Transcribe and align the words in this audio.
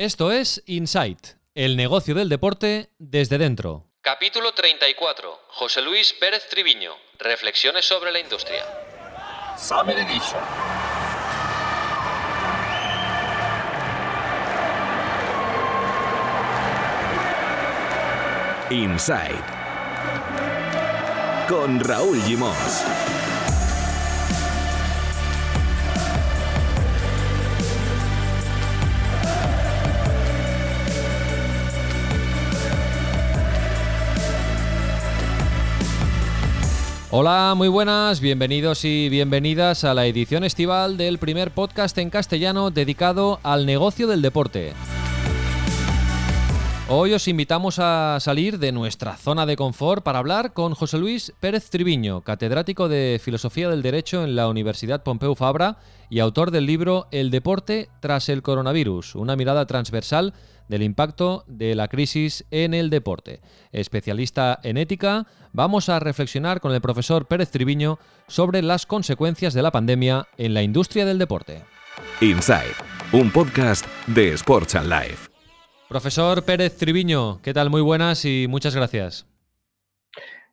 Esto 0.00 0.32
es 0.32 0.62
Insight, 0.64 1.36
el 1.54 1.76
negocio 1.76 2.14
del 2.14 2.30
deporte 2.30 2.88
desde 2.96 3.36
dentro. 3.36 3.84
Capítulo 4.00 4.54
34. 4.54 5.40
José 5.48 5.82
Luis 5.82 6.14
Pérez 6.18 6.48
Triviño. 6.48 6.92
Reflexiones 7.18 7.84
sobre 7.84 8.10
la 8.10 8.18
industria. 8.18 8.64
Summer 9.58 9.98
Edition. 9.98 10.40
Inside. 18.70 19.44
Con 21.46 21.78
Raúl 21.78 22.22
Gimos. 22.22 22.56
Hola, 37.12 37.54
muy 37.56 37.66
buenas, 37.66 38.20
bienvenidos 38.20 38.84
y 38.84 39.08
bienvenidas 39.08 39.82
a 39.82 39.94
la 39.94 40.06
edición 40.06 40.44
estival 40.44 40.96
del 40.96 41.18
primer 41.18 41.50
podcast 41.50 41.98
en 41.98 42.08
castellano 42.08 42.70
dedicado 42.70 43.40
al 43.42 43.66
negocio 43.66 44.06
del 44.06 44.22
deporte. 44.22 44.74
Hoy 46.92 47.12
os 47.12 47.28
invitamos 47.28 47.78
a 47.78 48.18
salir 48.18 48.58
de 48.58 48.72
nuestra 48.72 49.16
zona 49.16 49.46
de 49.46 49.54
confort 49.54 50.02
para 50.02 50.18
hablar 50.18 50.52
con 50.52 50.74
José 50.74 50.98
Luis 50.98 51.32
Pérez 51.38 51.70
Triviño, 51.70 52.22
catedrático 52.22 52.88
de 52.88 53.20
Filosofía 53.22 53.68
del 53.68 53.80
Derecho 53.80 54.24
en 54.24 54.34
la 54.34 54.48
Universidad 54.48 55.04
Pompeu 55.04 55.36
Fabra 55.36 55.78
y 56.08 56.18
autor 56.18 56.50
del 56.50 56.66
libro 56.66 57.06
El 57.12 57.30
deporte 57.30 57.90
tras 58.00 58.28
el 58.28 58.42
coronavirus, 58.42 59.14
una 59.14 59.36
mirada 59.36 59.66
transversal 59.66 60.34
del 60.66 60.82
impacto 60.82 61.44
de 61.46 61.76
la 61.76 61.86
crisis 61.86 62.44
en 62.50 62.74
el 62.74 62.90
deporte. 62.90 63.40
Especialista 63.70 64.58
en 64.64 64.76
ética, 64.76 65.28
vamos 65.52 65.88
a 65.90 66.00
reflexionar 66.00 66.60
con 66.60 66.74
el 66.74 66.80
profesor 66.80 67.28
Pérez 67.28 67.52
Triviño 67.52 68.00
sobre 68.26 68.62
las 68.62 68.86
consecuencias 68.86 69.54
de 69.54 69.62
la 69.62 69.70
pandemia 69.70 70.26
en 70.38 70.54
la 70.54 70.64
industria 70.64 71.06
del 71.06 71.20
deporte. 71.20 71.62
Inside, 72.20 72.74
un 73.12 73.30
podcast 73.30 73.86
de 74.08 74.32
Sports 74.32 74.74
and 74.74 74.88
Life. 74.88 75.29
Profesor 75.90 76.44
Pérez 76.44 76.76
Triviño, 76.76 77.42
¿qué 77.42 77.52
tal? 77.52 77.68
Muy 77.68 77.80
buenas 77.80 78.24
y 78.24 78.46
muchas 78.48 78.76
gracias. 78.76 79.26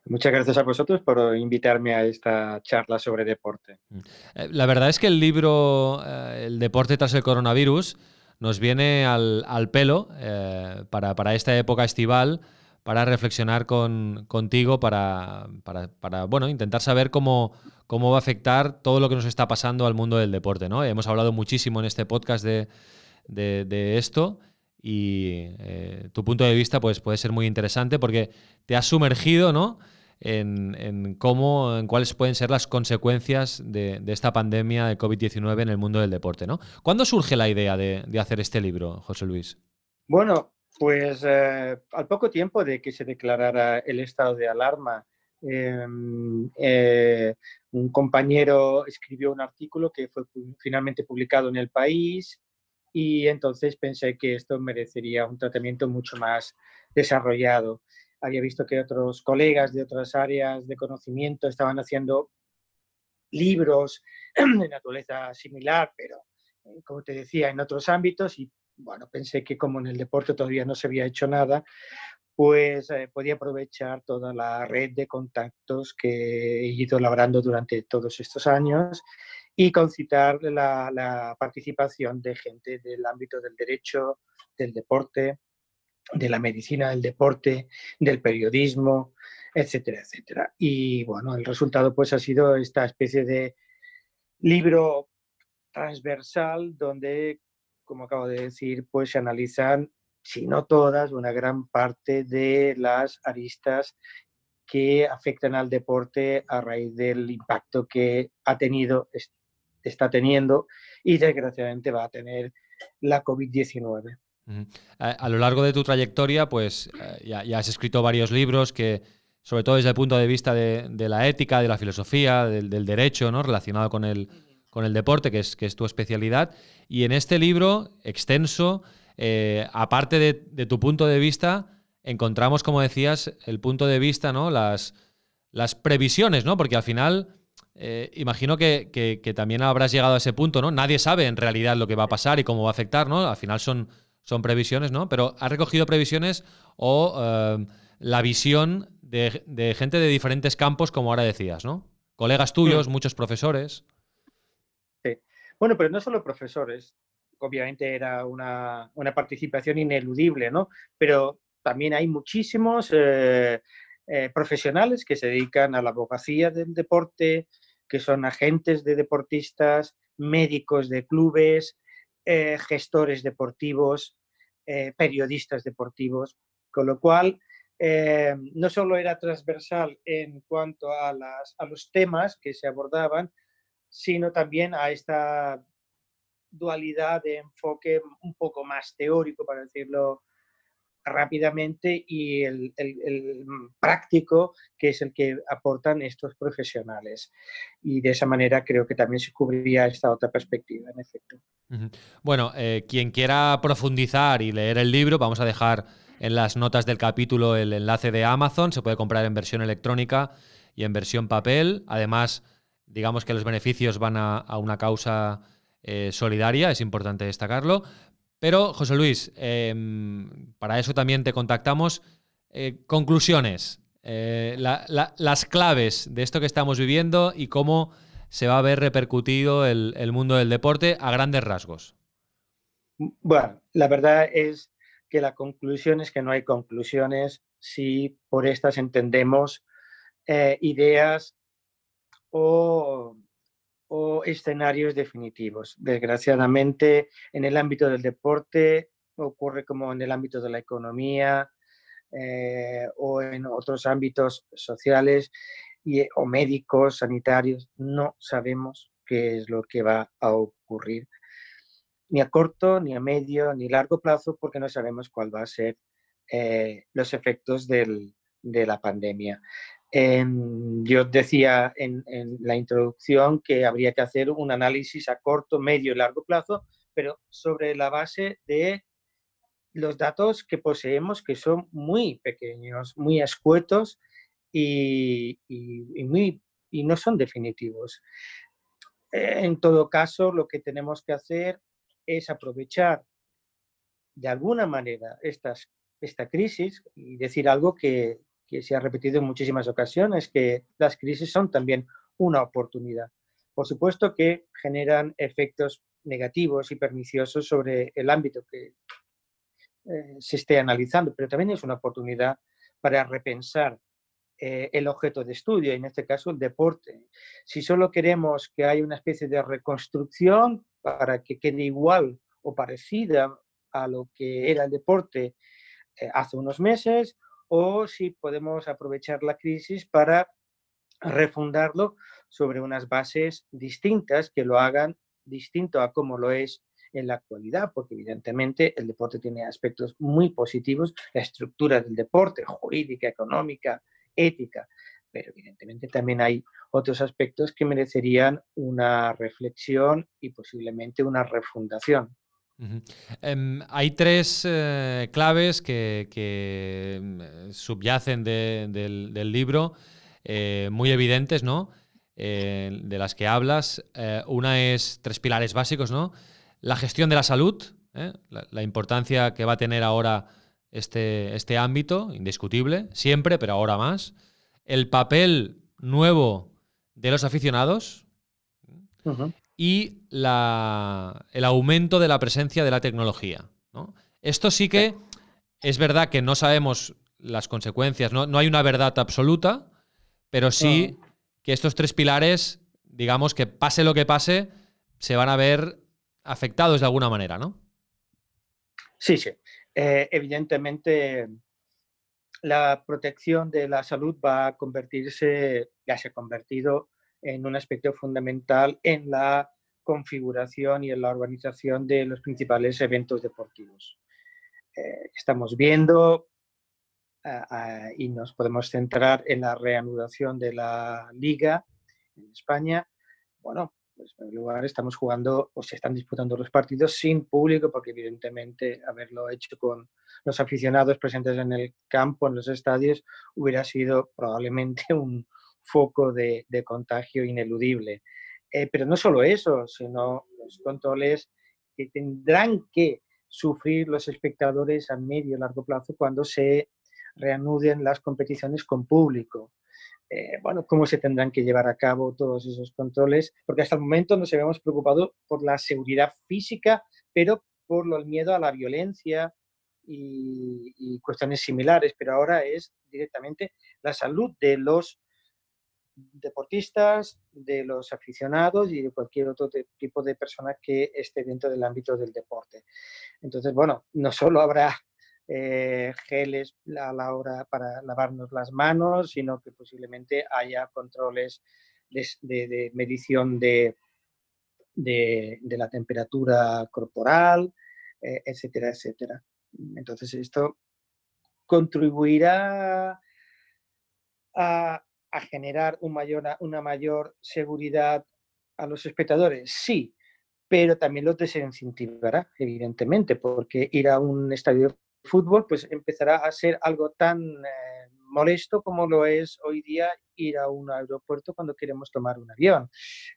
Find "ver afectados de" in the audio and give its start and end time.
395.36-396.86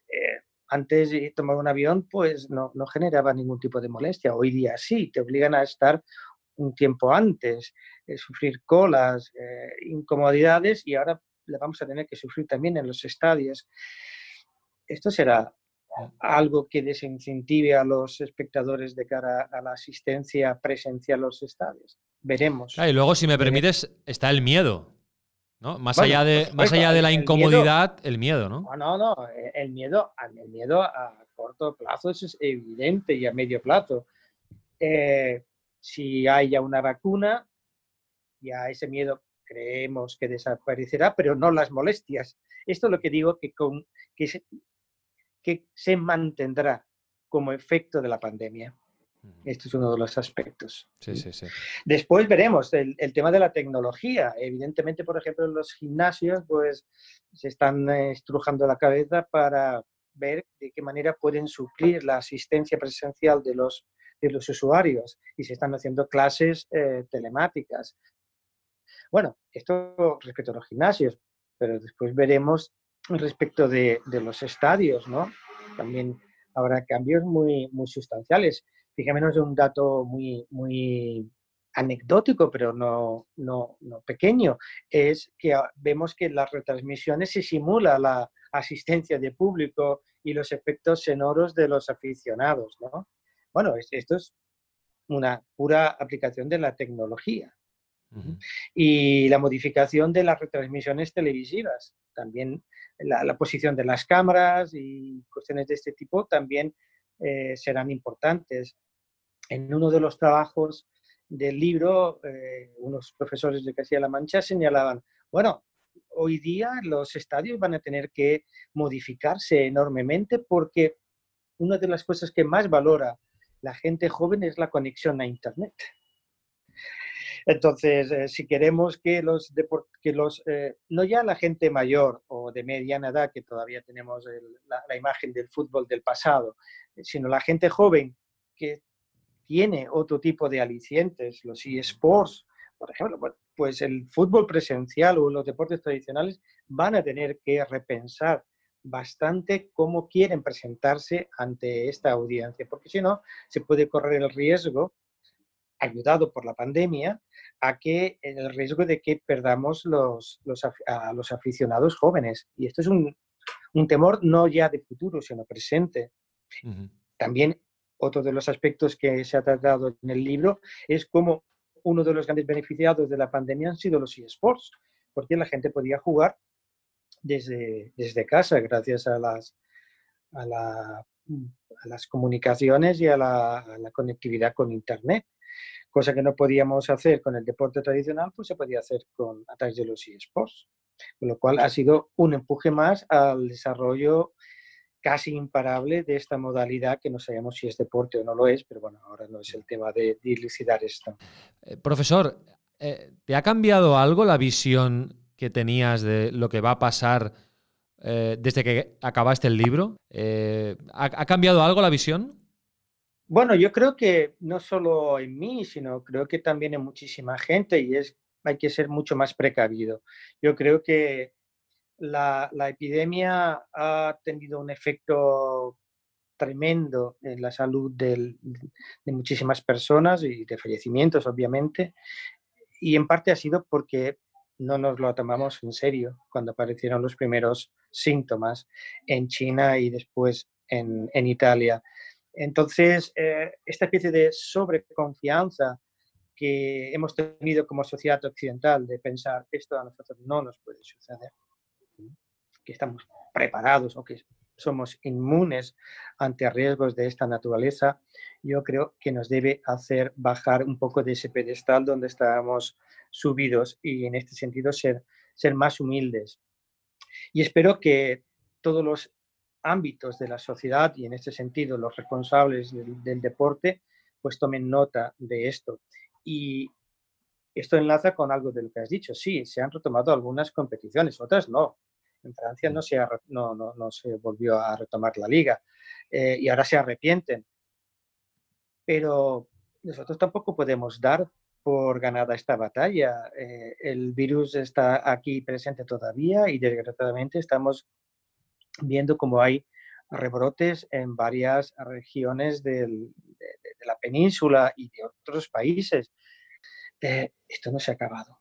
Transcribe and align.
Eh, 0.08 0.40
antes 0.68 1.10
de 1.10 1.32
tomar 1.34 1.56
un 1.56 1.68
avión 1.68 2.06
pues 2.08 2.48
no, 2.48 2.70
no 2.74 2.86
generaba 2.86 3.34
ningún 3.34 3.58
tipo 3.58 3.80
de 3.80 3.88
molestia. 3.88 4.34
Hoy 4.34 4.50
día 4.50 4.76
sí, 4.76 5.10
te 5.10 5.20
obligan 5.20 5.54
a 5.54 5.62
estar 5.62 6.02
un 6.56 6.74
tiempo 6.74 7.12
antes, 7.12 7.74
eh, 8.06 8.16
sufrir 8.16 8.62
colas, 8.64 9.32
incomodidades 9.82 10.86
y 10.86 10.94
ahora 10.94 11.20
le 11.50 11.58
vamos 11.58 11.80
a 11.82 11.86
tener 11.86 12.06
que 12.06 12.16
sufrir 12.16 12.46
también 12.46 12.76
en 12.76 12.86
los 12.86 13.04
estadios. 13.04 13.68
Esto 14.86 15.10
será 15.10 15.52
algo 16.20 16.68
que 16.68 16.82
desincentive 16.82 17.74
a 17.74 17.84
los 17.84 18.20
espectadores 18.20 18.94
de 18.94 19.06
cara 19.06 19.48
a 19.52 19.60
la 19.60 19.72
asistencia 19.72 20.58
presencial 20.58 21.20
a 21.20 21.22
los 21.22 21.42
estadios. 21.42 21.98
Veremos. 22.22 22.76
y 22.76 22.92
luego, 22.92 23.14
si 23.14 23.26
me 23.26 23.38
permites, 23.38 23.90
está 24.06 24.30
el 24.30 24.42
miedo. 24.42 24.94
¿no? 25.60 25.78
Más, 25.78 25.98
allá, 25.98 26.24
de, 26.24 26.48
más 26.54 26.72
allá 26.72 26.92
de 26.92 27.02
la 27.02 27.12
incomodidad, 27.12 27.98
el 28.02 28.18
miedo, 28.18 28.48
¿no? 28.48 28.62
No, 28.76 28.96
no, 28.96 29.28
El 29.52 29.70
miedo, 29.70 30.12
el 30.22 30.48
miedo 30.48 30.82
a 30.82 31.22
corto 31.34 31.74
plazo 31.74 32.10
es 32.10 32.36
evidente 32.40 33.14
y 33.14 33.26
a 33.26 33.32
medio 33.32 33.60
plazo. 33.60 34.06
Eh, 34.78 35.42
si 35.80 36.26
haya 36.26 36.60
una 36.60 36.80
vacuna, 36.80 37.46
ya 38.40 38.68
ese 38.70 38.88
miedo 38.88 39.22
creemos 39.50 40.16
que 40.18 40.28
desaparecerá, 40.28 41.14
pero 41.16 41.34
no 41.34 41.50
las 41.50 41.72
molestias. 41.72 42.38
Esto 42.66 42.86
es 42.86 42.90
lo 42.92 43.00
que 43.00 43.10
digo 43.10 43.38
que, 43.38 43.52
con, 43.52 43.84
que, 44.14 44.28
se, 44.28 44.44
que 45.42 45.66
se 45.74 45.96
mantendrá 45.96 46.86
como 47.28 47.52
efecto 47.52 48.00
de 48.00 48.08
la 48.08 48.20
pandemia. 48.20 48.74
Este 49.44 49.68
es 49.68 49.74
uno 49.74 49.92
de 49.92 49.98
los 49.98 50.16
aspectos. 50.16 50.88
Sí, 51.00 51.14
sí, 51.14 51.30
sí. 51.32 51.46
Después 51.84 52.26
veremos 52.26 52.72
el, 52.72 52.94
el, 52.96 53.12
tema 53.12 53.30
de 53.30 53.38
la 53.38 53.52
tecnología. 53.52 54.32
Evidentemente, 54.38 55.04
por 55.04 55.18
ejemplo, 55.18 55.46
los 55.46 55.74
gimnasios, 55.74 56.42
pues 56.48 56.86
se 57.32 57.48
están 57.48 57.88
eh, 57.90 58.12
estrujando 58.12 58.66
la 58.66 58.76
cabeza 58.76 59.28
para 59.30 59.84
ver 60.14 60.46
de 60.58 60.72
qué 60.72 60.82
manera 60.82 61.14
pueden 61.14 61.48
suplir 61.48 62.02
la 62.02 62.16
asistencia 62.16 62.78
presencial 62.78 63.42
de 63.42 63.54
los, 63.54 63.84
de 64.22 64.30
los 64.30 64.48
usuarios 64.48 65.18
y 65.36 65.44
se 65.44 65.52
están 65.52 65.74
haciendo 65.74 66.08
clases 66.08 66.66
eh, 66.70 67.04
telemáticas. 67.10 67.96
Bueno, 69.10 69.38
esto 69.52 70.18
respecto 70.22 70.52
a 70.52 70.54
los 70.54 70.66
gimnasios, 70.66 71.18
pero 71.58 71.78
después 71.78 72.14
veremos 72.14 72.72
respecto 73.08 73.68
de, 73.68 74.00
los 74.06 74.42
estadios, 74.42 75.08
¿no? 75.08 75.30
También 75.76 76.18
habrá 76.54 76.84
cambios 76.84 77.24
muy, 77.24 77.68
muy 77.72 77.86
sustanciales. 77.86 78.64
Fijémonos 78.94 79.36
un 79.36 79.54
dato 79.54 80.04
muy, 80.04 80.46
muy 80.50 81.30
anecdótico, 81.74 82.50
pero 82.50 82.72
no, 82.72 83.28
no, 83.36 83.76
no, 83.80 84.00
pequeño, 84.02 84.58
es 84.88 85.32
que 85.38 85.54
vemos 85.76 86.14
que 86.14 86.26
en 86.26 86.34
las 86.34 86.50
retransmisiones 86.50 87.30
se 87.30 87.42
simula 87.42 87.98
la 87.98 88.30
asistencia 88.52 89.18
de 89.18 89.32
público 89.32 90.02
y 90.22 90.34
los 90.34 90.52
efectos 90.52 91.04
sonoros 91.04 91.54
de 91.54 91.68
los 91.68 91.88
aficionados. 91.88 92.76
¿no? 92.80 93.08
Bueno, 93.52 93.74
esto 93.90 94.16
es 94.16 94.34
una 95.08 95.42
pura 95.56 95.88
aplicación 95.88 96.48
de 96.48 96.58
la 96.58 96.74
tecnología. 96.76 97.54
Y 98.74 99.28
la 99.28 99.38
modificación 99.38 100.12
de 100.12 100.24
las 100.24 100.38
retransmisiones 100.38 101.12
televisivas, 101.12 101.94
también 102.14 102.64
la, 102.98 103.36
posición 103.36 103.76
de 103.76 103.84
las 103.84 104.04
cámaras 104.04 104.72
y 104.74 105.24
cuestiones 105.32 105.66
de 105.68 105.74
este 105.74 105.92
tipo 105.92 106.26
también 106.26 106.74
eh, 107.20 107.56
serán 107.56 107.90
importantes. 107.90 108.76
En 109.48 109.72
uno 109.72 109.90
de 109.90 110.00
los 110.00 110.18
trabajos 110.18 110.88
del 111.28 111.58
libro, 111.58 112.20
eh, 112.24 112.72
unos 112.78 113.14
profesores 113.16 113.64
de 113.64 113.74
Castilla-La 113.74 114.08
Mancha 114.08 114.42
señalaban, 114.42 115.02
bueno, 115.30 115.64
hoy 116.10 116.38
día 116.38 116.72
los 116.82 117.14
estadios 117.16 117.58
van 117.58 117.74
a 117.74 117.80
tener 117.80 118.10
que 118.10 118.44
modificarse 118.74 119.66
enormemente 119.66 120.40
porque 120.40 120.96
una 121.58 121.78
de 121.78 121.88
las 121.88 122.04
cosas 122.04 122.32
que 122.32 122.44
más 122.44 122.68
valora 122.68 123.16
la 123.62 123.74
gente 123.74 124.08
joven 124.08 124.42
es 124.42 124.58
la 124.58 124.70
conexión 124.70 125.20
a 125.20 125.26
Internet. 125.26 125.74
Entonces, 127.46 128.10
eh, 128.10 128.28
si 128.28 128.46
queremos 128.46 128.98
que 128.98 129.22
los, 129.22 129.52
que 130.00 130.12
los 130.12 130.42
eh, 130.46 130.76
no 130.88 131.04
ya 131.04 131.22
la 131.22 131.34
gente 131.34 131.70
mayor 131.70 132.22
o 132.28 132.52
de 132.52 132.64
mediana 132.64 133.08
edad, 133.08 133.30
que 133.32 133.42
todavía 133.42 133.82
tenemos 133.82 134.24
la, 134.66 134.82
la, 134.88 134.96
imagen 134.96 135.32
del 135.32 135.48
fútbol 135.48 135.86
del 135.86 136.02
pasado, 136.02 136.56
sino 137.02 137.28
la 137.28 137.40
gente 137.40 137.68
joven 137.68 138.16
que 138.54 138.82
tiene 139.46 139.88
otro 139.90 140.20
tipo 140.20 140.48
de 140.48 140.60
alicientes, 140.60 141.44
los 141.44 141.64
eSports, 141.66 142.46
por 142.78 142.90
ejemplo, 142.90 143.36
pues 143.56 143.82
el 143.82 144.06
fútbol 144.08 144.46
presencial 144.46 145.18
o 145.18 145.28
los 145.28 145.44
deportes 145.44 145.82
tradicionales 145.82 146.40
van 146.68 146.94
a 146.94 147.02
tener 147.02 147.40
que 147.44 147.64
repensar 147.64 148.44
bastante 148.82 149.70
cómo 149.72 150.08
quieren 150.08 150.42
presentarse 150.42 151.28
ante 151.36 151.88
esta 151.88 152.12
audiencia, 152.12 152.66
porque 152.70 152.88
si 152.88 153.02
no, 153.02 153.22
se 153.48 153.60
puede 153.60 153.88
correr 153.88 154.22
el 154.22 154.30
riesgo, 154.30 154.94
ayudado 155.80 156.32
por 156.32 156.44
la 156.44 156.54
pandemia, 156.54 157.20
a 157.60 157.78
que 157.78 158.18
el 158.22 158.54
riesgo 158.54 158.84
de 158.84 159.00
que 159.00 159.22
perdamos 159.24 159.84
los, 159.84 160.40
los, 160.44 160.62
a 160.86 161.12
los 161.12 161.32
aficionados 161.32 161.96
jóvenes. 161.96 162.48
Y 162.56 162.66
esto 162.66 162.82
es 162.82 162.86
un, 162.86 163.16
un, 163.74 163.88
temor 163.88 164.22
no 164.22 164.46
ya 164.46 164.68
de 164.68 164.80
futuro, 164.80 165.20
sino 165.20 165.44
presente. 165.44 166.12
Uh 166.62 166.68
-huh. 166.68 166.90
También 167.16 167.60
otro 167.98 168.22
de 168.22 168.32
los 168.32 168.48
aspectos 168.48 168.96
que 168.96 169.24
se 169.24 169.36
ha 169.36 169.42
tratado 169.42 169.96
en 170.02 170.10
el 170.10 170.24
libro 170.24 170.60
es 170.88 171.06
cómo 171.06 171.44
uno 171.82 172.04
de 172.04 172.14
los 172.14 172.26
grandes 172.26 172.46
beneficiados 172.46 173.08
de 173.08 173.16
la 173.16 173.30
pandemia 173.30 173.70
han 173.70 173.76
sido 173.76 173.98
los 174.00 174.16
eSports, 174.18 174.70
porque 175.12 175.36
la 175.36 175.46
gente 175.46 175.70
podía 175.70 175.98
jugar 175.98 176.36
desde, 177.22 177.92
desde 177.96 178.26
casa 178.26 178.60
gracias 178.60 179.06
a 179.06 179.18
las, 179.18 179.56
a, 180.32 180.46
la, 180.46 180.98
a 180.98 181.88
las 181.88 182.06
comunicaciones 182.06 183.00
y 183.00 183.08
a 183.08 183.16
la, 183.16 183.58
a 183.58 183.78
la, 183.78 183.90
conectividad 183.90 184.54
con 184.54 184.72
Internet. 184.72 185.26
Cosa 185.90 186.14
que 186.14 186.22
no 186.22 186.34
podíamos 186.34 186.88
hacer 186.90 187.20
con 187.20 187.36
el 187.36 187.44
deporte 187.44 187.82
tradicional, 187.82 188.32
pues 188.34 188.48
se 188.48 188.54
podía 188.54 188.78
hacer 188.78 189.02
con, 189.14 189.44
a 189.48 189.56
través 189.56 189.76
de 189.76 189.84
los 189.84 190.06
eSports. 190.06 190.68
Con 191.18 191.28
lo 191.28 191.38
cual 191.38 191.58
ha 191.58 191.68
sido 191.68 192.10
un 192.16 192.34
empuje 192.34 192.70
más 192.70 193.06
al 193.08 193.48
desarrollo 193.48 194.34
casi 195.02 195.34
imparable 195.34 196.02
de 196.02 196.16
esta 196.16 196.36
modalidad 196.36 197.00
que 197.00 197.10
no 197.10 197.18
sabemos 197.18 197.56
si 197.56 197.66
es 197.66 197.76
deporte 197.76 198.18
o 198.18 198.24
no 198.24 198.34
lo 198.34 198.46
es, 198.46 198.64
pero 198.64 198.80
bueno, 198.80 199.00
ahora 199.04 199.26
no 199.28 199.40
es 199.40 199.54
el 199.54 199.64
tema 199.64 199.92
de, 199.92 200.18
dilucidar 200.22 200.84
esto. 200.84 201.16
Eh, 201.62 201.76
profesor, 201.78 202.38
eh, 202.78 203.12
¿te 203.24 203.34
ha 203.34 203.42
cambiado 203.42 203.96
algo 203.96 204.24
la 204.24 204.36
visión 204.36 205.14
que 205.36 205.50
tenías 205.50 206.02
de 206.02 206.32
lo 206.32 206.48
que 206.48 206.60
va 206.60 206.72
a 206.72 206.78
pasar 206.78 207.32
eh, 208.02 208.36
desde 208.38 208.64
que 208.64 208.96
acabaste 209.00 209.48
el 209.48 209.56
libro? 209.56 209.96
Eh, 210.10 210.76
¿ha, 210.92 211.04
¿ha, 211.04 211.26
cambiado 211.26 211.62
algo 211.62 211.82
la 211.82 211.90
visión? 211.90 212.39
Bueno, 213.30 213.54
yo 213.54 213.70
creo 213.70 213.94
que 213.94 214.34
no 214.40 214.58
solo 214.58 215.20
en 215.20 215.38
mí, 215.38 215.64
sino 215.64 216.02
creo 216.02 216.26
que 216.26 216.40
también 216.40 216.74
en 216.74 216.82
muchísima 216.82 217.38
gente 217.38 217.78
y 217.78 217.94
es 217.94 218.16
hay 218.42 218.58
que 218.58 218.68
ser 218.70 218.88
mucho 218.88 219.14
más 219.14 219.34
precavido. 219.34 220.02
Yo 220.42 220.56
creo 220.56 220.82
que 220.82 221.34
la, 221.98 222.50
epidemia 222.68 223.62
ha 223.72 224.18
tenido 224.24 224.58
un 224.58 224.68
efecto 224.70 225.78
tremendo 226.36 227.18
en 227.22 227.40
la 227.40 227.52
salud 227.52 227.92
de 227.92 228.34
muchísimas 229.06 229.62
personas 229.62 230.24
y 230.24 230.44
de 230.44 230.58
fallecimientos, 230.58 231.24
obviamente, 231.28 231.94
y 232.80 232.96
en 232.96 233.06
parte 233.06 233.30
ha 233.30 233.36
sido 233.36 233.64
porque 233.70 234.18
no 234.58 234.76
nos 234.76 234.98
lo 234.98 235.14
tomamos 235.14 235.62
en 235.62 235.72
serio 235.72 236.18
cuando 236.30 236.50
aparecieron 236.50 237.00
los 237.00 237.14
primeros 237.14 237.72
síntomas 237.92 238.66
en 239.06 239.28
China 239.28 239.78
y 239.78 239.88
después 239.88 240.48
en 240.66 241.26
Italia. 241.28 241.80
Entonces, 242.42 243.12
eh, 243.16 243.52
esta 243.66 243.84
especie 243.84 244.10
de 244.10 244.30
sobreconfianza 244.32 245.78
que 246.34 246.90
hemos 246.90 247.14
tenido 247.14 247.66
como 247.66 247.84
sociedad 247.84 248.24
occidental 248.24 248.86
de 248.86 248.98
pensar 248.98 249.46
esto 249.52 249.78
a 249.78 249.84
nosotros 249.84 250.18
no 250.20 250.40
nos 250.40 250.56
puede 250.64 250.82
suceder, 250.82 251.32
que 252.64 252.72
estamos 252.72 253.06
preparados 253.34 253.94
o 253.94 254.02
que 254.02 254.22
somos 254.56 254.98
inmunes 255.02 255.76
ante 256.16 256.48
riesgos 256.48 256.96
de 256.96 257.08
esta 257.08 257.26
naturaleza, 257.26 258.00
yo 258.42 258.64
creo 258.64 258.94
que 258.98 259.12
nos 259.12 259.28
debe 259.28 259.60
hacer 259.66 260.14
bajar 260.16 260.64
un 260.64 260.78
poco 260.78 261.02
de 261.02 261.12
ese 261.12 261.28
pedestal 261.28 261.84
donde 261.84 262.06
estábamos 262.06 262.78
subidos 263.10 263.78
y 263.82 264.06
en 264.06 264.14
este 264.14 264.34
sentido 264.34 264.72
ser, 264.72 265.04
ser 265.34 265.54
más 265.54 265.78
humildes. 265.78 266.40
Y 267.34 267.42
espero 267.42 267.80
que 267.80 268.24
todos 268.62 268.82
los 268.82 269.12
ámbitos 269.62 270.18
de 270.18 270.28
la 270.28 270.38
sociedad 270.38 270.94
y 270.96 271.06
en 271.06 271.14
este 271.14 271.32
sentido 271.32 271.76
los 271.76 271.94
responsables 271.96 272.72
del, 272.72 273.20
deporte 273.20 273.82
pues 274.20 274.38
tomen 274.38 274.68
nota 274.68 275.14
de 275.18 275.48
esto. 275.48 275.80
Y 276.24 276.70
esto 277.54 277.76
enlaza 277.76 278.14
con 278.14 278.30
algo 278.30 278.52
de 278.52 278.62
lo 278.62 278.70
que 278.70 278.80
has 278.80 278.88
dicho. 278.88 279.14
Sí, 279.14 279.44
se 279.46 279.62
han 279.62 279.70
retomado 279.70 280.12
algunas 280.12 280.50
competiciones, 280.50 281.20
otras 281.20 281.48
no. 281.48 281.78
En 282.22 282.34
Francia 282.34 282.68
no 282.68 282.82
se, 282.82 282.98
no, 283.28 283.54
no 283.54 283.90
se 283.90 284.16
volvió 284.18 284.58
a 284.58 284.76
retomar 284.76 285.16
la 285.16 285.26
liga 285.26 285.62
eh, 286.10 286.36
y 286.38 286.48
ahora 286.48 286.64
se 286.64 286.76
arrepienten. 286.76 287.46
Pero 288.84 289.48
nosotros 289.82 290.18
tampoco 290.18 290.54
podemos 290.54 291.00
dar 291.00 291.26
por 291.62 292.00
ganada 292.00 292.34
esta 292.34 292.56
batalla. 292.56 293.30
Eh, 293.38 293.76
el 293.80 294.12
virus 294.12 294.54
está 294.54 295.10
aquí 295.10 295.40
presente 295.42 295.84
todavía 295.84 296.48
y 296.48 296.58
desgraciadamente 296.58 297.38
estamos 297.38 297.86
viendo 298.80 299.16
como 299.16 299.40
hay 299.40 299.66
rebrotes 300.10 300.86
en 300.90 301.16
varias 301.16 301.72
regiones 301.76 302.62
del, 302.62 303.12
de, 303.16 303.46
de, 303.46 303.86
la 303.86 303.96
península 303.98 304.72
y 304.76 304.90
de 304.90 305.04
otros 305.04 305.48
países. 305.48 306.12
Eh, 307.00 307.32
esto 307.48 307.70
no 307.70 307.78
se 307.78 307.92
ha 307.92 307.94
acabado. 307.94 308.40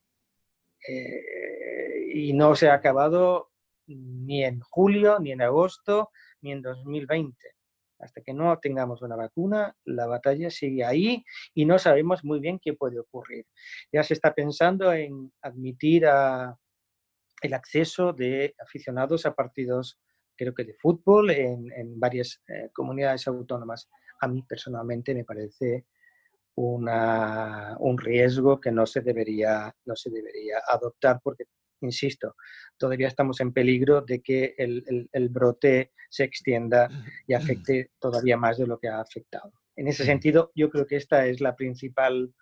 Eh, 0.88 2.12
y 2.14 2.34
no 2.34 2.56
se 2.56 2.70
ha 2.70 2.74
acabado 2.74 3.52
ni 3.88 4.44
en 4.44 4.60
julio, 4.62 5.20
ni 5.20 5.32
en 5.32 5.42
agosto, 5.42 6.12
ni 6.42 6.52
en 6.52 6.62
2020. 6.62 7.36
Hasta 8.00 8.22
que 8.22 8.34
no 8.34 8.58
tengamos 8.60 9.02
una 9.02 9.16
vacuna, 9.16 9.76
la 9.84 10.08
batalla 10.08 10.50
sigue 10.50 10.86
ahí 10.86 11.24
y 11.54 11.66
no 11.66 11.78
sabemos 11.78 12.24
muy 12.24 12.40
bien 12.40 12.60
qué 12.60 12.74
puede 12.74 13.00
ocurrir. 13.00 13.46
Ya 13.92 14.04
se 14.04 14.14
está 14.14 14.34
pensando 14.34 14.94
en 14.94 15.34
admitir 15.42 16.06
a, 16.08 16.58
el 17.42 17.54
acceso 17.54 18.14
de 18.14 18.56
aficionados 18.60 19.26
a 19.26 19.34
partidos, 19.34 20.00
creo 20.40 20.54
que 20.54 20.64
de 20.64 20.74
fútbol, 20.76 21.32
en, 21.32 21.70
en 21.74 22.00
varias 22.00 22.42
eh, 22.48 22.70
comunidades 22.72 23.28
autónomas. 23.28 23.90
A 24.22 24.28
mí 24.30 24.42
personalmente 24.48 25.14
me 25.14 25.26
parece 25.26 25.86
una, 26.56 27.76
un 27.80 27.98
riesgo 27.98 28.60
que 28.60 28.72
no 28.72 28.86
se, 28.86 29.02
debería, 29.02 29.76
no 29.86 29.96
se 29.98 30.10
debería 30.10 30.60
adoptar 30.66 31.20
porque, 31.22 31.44
insisto, 31.82 32.36
todavía 32.78 33.10
estamos 33.10 33.42
en 33.42 33.52
peligro 33.52 34.02
de 34.02 34.22
que 34.22 34.56
el, 34.58 34.84
el, 34.88 35.10
el 35.12 35.28
brote 35.28 35.92
se 36.10 36.24
extienda 36.24 36.90
y 37.28 37.34
afecte 37.34 37.92
todavía 38.00 38.38
más 38.38 38.58
de 38.58 38.68
lo 38.68 38.80
que 38.80 38.88
ha 38.88 39.02
afectado. 39.02 39.52
En 39.76 39.88
ese 39.90 40.06
sentido, 40.06 40.52
yo 40.56 40.70
creo 40.70 40.86
que 40.86 40.96
esta 40.96 41.26
es 41.26 41.42
la 41.42 41.56
principal 41.56 42.34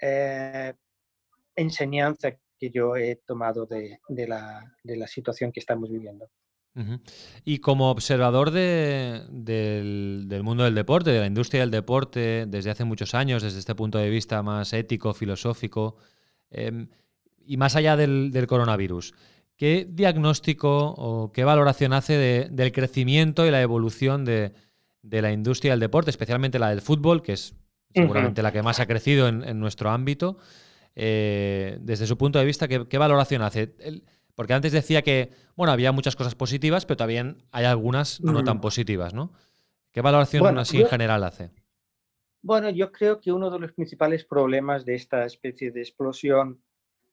eh, 0.00 0.74
enseñanza 1.56 2.30
que 2.58 2.70
yo 2.70 2.96
he 2.96 3.16
tomado 3.26 3.66
de, 3.66 4.00
de, 4.08 4.26
la, 4.26 4.74
de 4.82 4.96
la, 4.96 5.06
situación 5.06 5.52
que 5.52 5.60
estamos 5.60 5.90
viviendo. 5.90 6.30
Uh 6.78 6.82
-huh. 6.82 7.00
Y 7.44 7.58
como 7.58 7.90
observador 7.90 8.52
de, 8.52 9.22
del, 9.30 10.26
del, 10.28 10.42
mundo 10.44 10.62
del 10.62 10.76
deporte, 10.76 11.10
de 11.10 11.18
la 11.18 11.26
industria 11.26 11.62
del 11.62 11.72
deporte, 11.72 12.46
desde 12.46 12.70
hace 12.70 12.84
muchos 12.84 13.14
años, 13.14 13.42
desde 13.42 13.58
este 13.58 13.74
punto 13.74 13.98
de 13.98 14.08
vista 14.08 14.42
más 14.44 14.72
ético, 14.72 15.12
filosófico, 15.12 15.96
eh, 16.50 16.86
y 17.44 17.56
más 17.56 17.74
allá 17.74 17.96
del, 17.96 18.30
del, 18.30 18.46
coronavirus, 18.46 19.12
¿qué 19.56 19.88
diagnóstico 19.90 20.94
o 20.96 21.32
qué 21.32 21.42
valoración 21.42 21.92
hace 21.92 22.12
de, 22.12 22.48
del 22.50 22.70
crecimiento 22.70 23.44
y 23.44 23.50
la 23.50 23.60
evolución 23.60 24.24
de, 24.24 24.52
de, 25.02 25.22
la 25.22 25.32
industria 25.32 25.72
del 25.72 25.80
deporte, 25.80 26.10
especialmente 26.10 26.60
la 26.60 26.70
del 26.70 26.80
fútbol, 26.80 27.22
que 27.22 27.32
es 27.32 27.56
seguramente 27.92 28.40
uh 28.40 28.42
-huh. 28.42 28.44
la 28.44 28.52
que 28.52 28.62
más 28.62 28.78
ha 28.78 28.86
crecido 28.86 29.26
en, 29.26 29.42
en 29.42 29.58
nuestro 29.58 29.90
ámbito? 29.90 30.36
Eh, 30.94 31.78
desde 31.80 32.06
su 32.06 32.16
punto 32.16 32.38
de 32.38 32.44
vista, 32.44 32.68
¿qué, 32.68 32.86
qué 32.88 32.98
valoración 32.98 33.42
hace? 33.42 33.74
El, 33.80 34.04
porque 34.38 34.54
antes 34.54 34.70
decía 34.70 35.02
que, 35.02 35.32
bueno, 35.56 35.72
había 35.72 35.90
muchas 35.90 36.14
cosas 36.14 36.36
positivas, 36.36 36.86
pero 36.86 36.96
también 36.96 37.42
hay 37.50 37.64
algunas 37.64 38.20
no 38.20 38.44
tan 38.44 38.60
positivas, 38.60 39.12
¿no? 39.12 39.32
¿Qué 39.90 40.00
valoración 40.00 40.44
bueno, 40.44 40.60
así 40.60 40.78
yo, 40.78 40.84
en 40.84 40.90
general 40.90 41.24
hace? 41.24 41.50
Bueno, 42.40 42.70
yo 42.70 42.92
creo 42.92 43.20
que 43.20 43.32
uno 43.32 43.50
de 43.50 43.58
los 43.58 43.72
principales 43.72 44.24
problemas 44.24 44.84
de 44.84 44.94
esta 44.94 45.24
especie 45.24 45.72
de 45.72 45.80
explosión 45.80 46.62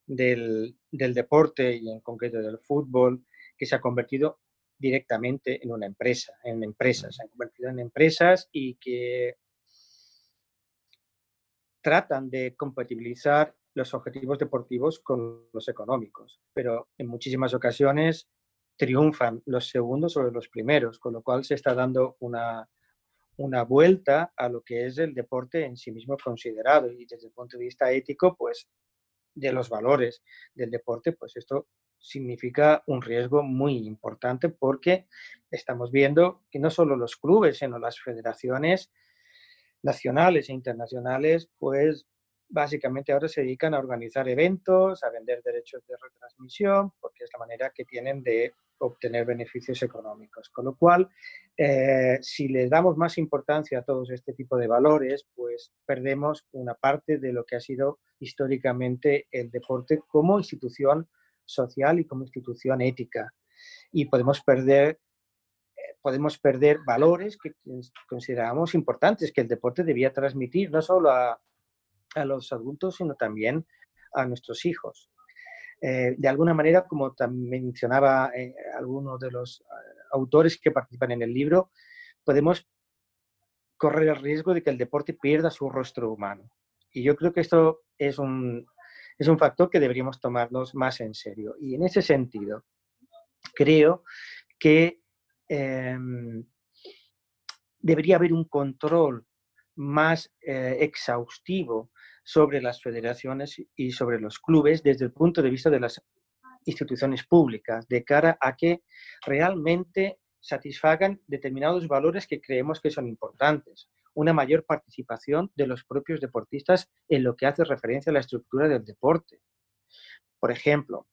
del, 0.05 0.77
del 0.91 1.15
deporte 1.15 1.75
y 1.75 1.89
en 1.89 2.00
concreto 2.01 2.38
del 2.38 2.60
fútbol, 2.60 3.25
que 3.58 3.65
se 3.65 3.74
ha 3.74 3.82
convertido 3.82 4.41
directamente 4.77 5.63
en 5.63 5.72
una 5.72 5.88
empresa, 5.88 6.34
en 6.44 6.63
empresas, 6.63 7.15
se 7.15 7.24
han 7.24 7.29
convertido 7.29 7.72
en 7.72 7.79
empresas 7.79 8.50
y 8.51 8.75
que 8.75 9.38
tratan 11.82 12.29
de 12.29 12.55
compatibilizar 12.55 13.55
los 13.75 13.94
objetivos 13.94 14.39
deportivos 14.39 15.00
con 15.00 15.48
los 15.53 15.67
económicos, 15.67 16.41
pero 16.53 16.88
en 16.98 17.08
muchísimas 17.08 17.53
ocasiones 17.53 18.29
triunfan 18.77 19.41
los 19.46 19.70
segundos 19.70 20.13
sobre 20.13 20.32
los 20.32 20.50
primeros, 20.50 20.98
con 20.98 21.13
lo 21.13 21.22
cual 21.22 21.44
se 21.44 21.55
está 21.55 21.74
dando 21.74 22.15
una, 22.20 22.70
una 23.38 23.63
vuelta 23.63 24.34
a 24.36 24.50
lo 24.50 24.62
que 24.63 24.86
es 24.86 24.98
el 24.98 25.13
deporte 25.13 25.65
en 25.65 25.77
sí 25.77 25.91
mismo 25.91 26.17
considerado. 26.17 26.89
Y 26.91 27.05
desde 27.05 27.27
el 27.27 27.34
punto 27.34 27.58
de 27.58 27.65
vista 27.65 27.91
ético, 27.91 28.36
pues 28.36 28.67
de 29.34 29.51
los 29.51 29.70
valores 29.70 30.24
del 30.53 30.72
deporte, 30.72 31.12
pues 31.12 31.36
esto 31.36 31.68
significa 32.00 32.83
un 32.88 33.01
riesgo 33.01 33.44
muy 33.44 33.85
importante 33.85 34.50
porque 34.50 35.07
estamos 35.51 35.92
viendo 35.92 36.44
que 36.50 36.59
no 36.59 36.70
solo 36.70 36.96
los 36.96 37.18
clubes, 37.18 37.57
sino 37.57 37.79
las 37.79 38.00
federaciones 38.00 38.92
nacionales 39.81 40.50
e 40.50 40.53
internacionales, 40.53 41.50
pues 41.57 42.07
básicamente 42.48 43.12
ahora 43.12 43.27
se 43.27 43.42
dedican 43.42 43.74
a 43.74 43.79
organizar 43.79 44.27
eventos, 44.29 45.03
a 45.03 45.10
vender 45.10 45.42
derechos 45.44 45.86
de 45.88 45.96
retransmisión, 46.01 46.92
porque 47.00 47.24
es 47.24 47.29
la 47.34 47.40
manera 47.40 47.72
que 47.74 47.86
tienen 47.86 48.24
de 48.24 48.53
obtener 48.77 49.25
beneficios 49.25 49.81
económicos. 49.84 50.50
Con 50.50 50.66
lo 50.66 50.75
cual, 50.75 51.10
eh, 51.58 52.18
si 52.22 52.48
les 52.48 52.70
damos 52.70 52.98
más 52.98 53.18
importancia 53.18 53.79
a 53.79 53.84
todos 53.84 54.10
este 54.12 54.34
tipo 54.34 54.58
de 54.58 54.68
valores, 54.68 55.25
pues 55.36 55.72
perdemos 55.86 56.46
una 56.51 56.74
parte 56.74 57.18
de 57.18 57.34
lo 57.34 57.46
que 57.46 57.55
ha 57.55 57.62
sido 57.62 58.00
históricamente 58.20 59.27
el 59.31 59.50
deporte 59.50 60.01
como 60.08 60.38
institución 60.38 61.10
social 61.44 62.00
y 62.00 62.05
como 62.05 62.24
institución 62.24 62.81
ética. 62.81 63.34
Y 63.92 64.05
podemos 64.05 64.42
perder 64.42 65.00
podemos 66.01 66.38
perder 66.38 66.79
valores 66.86 67.36
que 67.36 67.53
consideramos 68.08 68.75
importantes, 68.75 69.31
que 69.31 69.42
el 69.42 69.48
deporte 69.48 69.84
debía 69.84 70.14
transmitir 70.14 70.70
no 70.70 70.79
solo 70.79 71.10
a, 71.10 71.42
a 72.16 72.25
los 72.25 72.51
adultos, 72.51 72.96
sino 72.96 73.16
también 73.16 73.66
a 74.14 74.25
nuestros 74.25 74.66
hijos. 74.66 75.12
Eh, 75.82 76.16
de 76.18 76.28
alguna 76.28 76.54
manera, 76.54 76.88
como 76.88 77.14
también 77.14 77.66
mencionaba 77.66 78.32
eh, 78.36 78.56
algunos 78.78 79.20
de 79.20 79.30
los 79.32 79.62
uh, 79.62 80.16
autores 80.16 80.60
que 80.60 80.72
participan 80.72 81.12
en 81.12 81.22
el 81.22 81.34
libro, 81.34 81.72
podemos 82.24 82.68
correr 83.78 84.08
el 84.10 84.16
riesgo 84.16 84.54
de 84.54 84.64
que 84.64 84.70
el 84.70 84.78
deporte 84.78 85.14
pierda 85.14 85.51
su 85.51 85.70
rostro 85.70 86.12
humano. 86.12 86.50
Y 86.92 87.04
yo 87.04 87.16
creo 87.16 87.34
que 87.34 87.42
esto 87.42 87.82
es 87.98 88.18
un, 88.18 88.66
es 89.18 89.28
un 89.28 89.38
factor 89.38 89.70
que 89.70 89.82
deberíamos 89.82 90.20
tomarnos 90.20 90.74
más 90.75 91.01
en 91.01 91.14
serio. 91.14 91.56
Y 91.60 91.75
en 91.75 91.84
ese 91.84 92.01
sentido, 92.01 92.64
creo 93.54 94.04
que 94.58 95.01
eh, 95.50 95.98
debería 97.80 98.16
haber 98.16 98.34
un 98.34 98.46
control 98.46 99.25
más 99.75 100.34
eh, 100.42 100.78
exhaustivo 100.80 101.92
sobre 102.25 102.59
las 102.59 102.81
federaciones 102.81 103.61
y 103.75 103.92
sobre 103.92 104.20
los 104.20 104.40
clubes 104.40 104.81
desde 104.81 105.05
el 105.05 105.14
punto 105.14 105.44
de 105.44 105.51
vista 105.51 105.70
de 105.70 105.79
las 105.79 106.03
instituciones 106.66 107.24
públicas, 107.24 107.88
de 107.88 108.03
cara 108.03 108.35
a 108.42 108.55
que 108.57 108.81
realmente 109.25 110.20
satisfagan 110.40 111.22
determinados 111.27 111.88
valores 111.88 112.25
que 112.25 112.42
creemos 112.42 112.81
que 112.81 112.90
son 112.90 113.07
importantes. 113.07 113.90
Una 114.16 114.33
mayor 114.33 114.66
participación 114.66 115.51
de 115.55 115.68
los 115.68 115.83
propios 115.83 116.20
deportistas 116.20 116.90
en 117.07 117.24
lo 117.24 117.35
que 117.35 117.46
hace 117.46 117.64
referencia 117.64 118.09
a 118.09 118.14
la 118.14 118.22
estructura 118.22 118.68
del 118.68 118.83
deporte. 118.83 119.42
Por 120.40 120.51
ejemplo, 120.51 121.07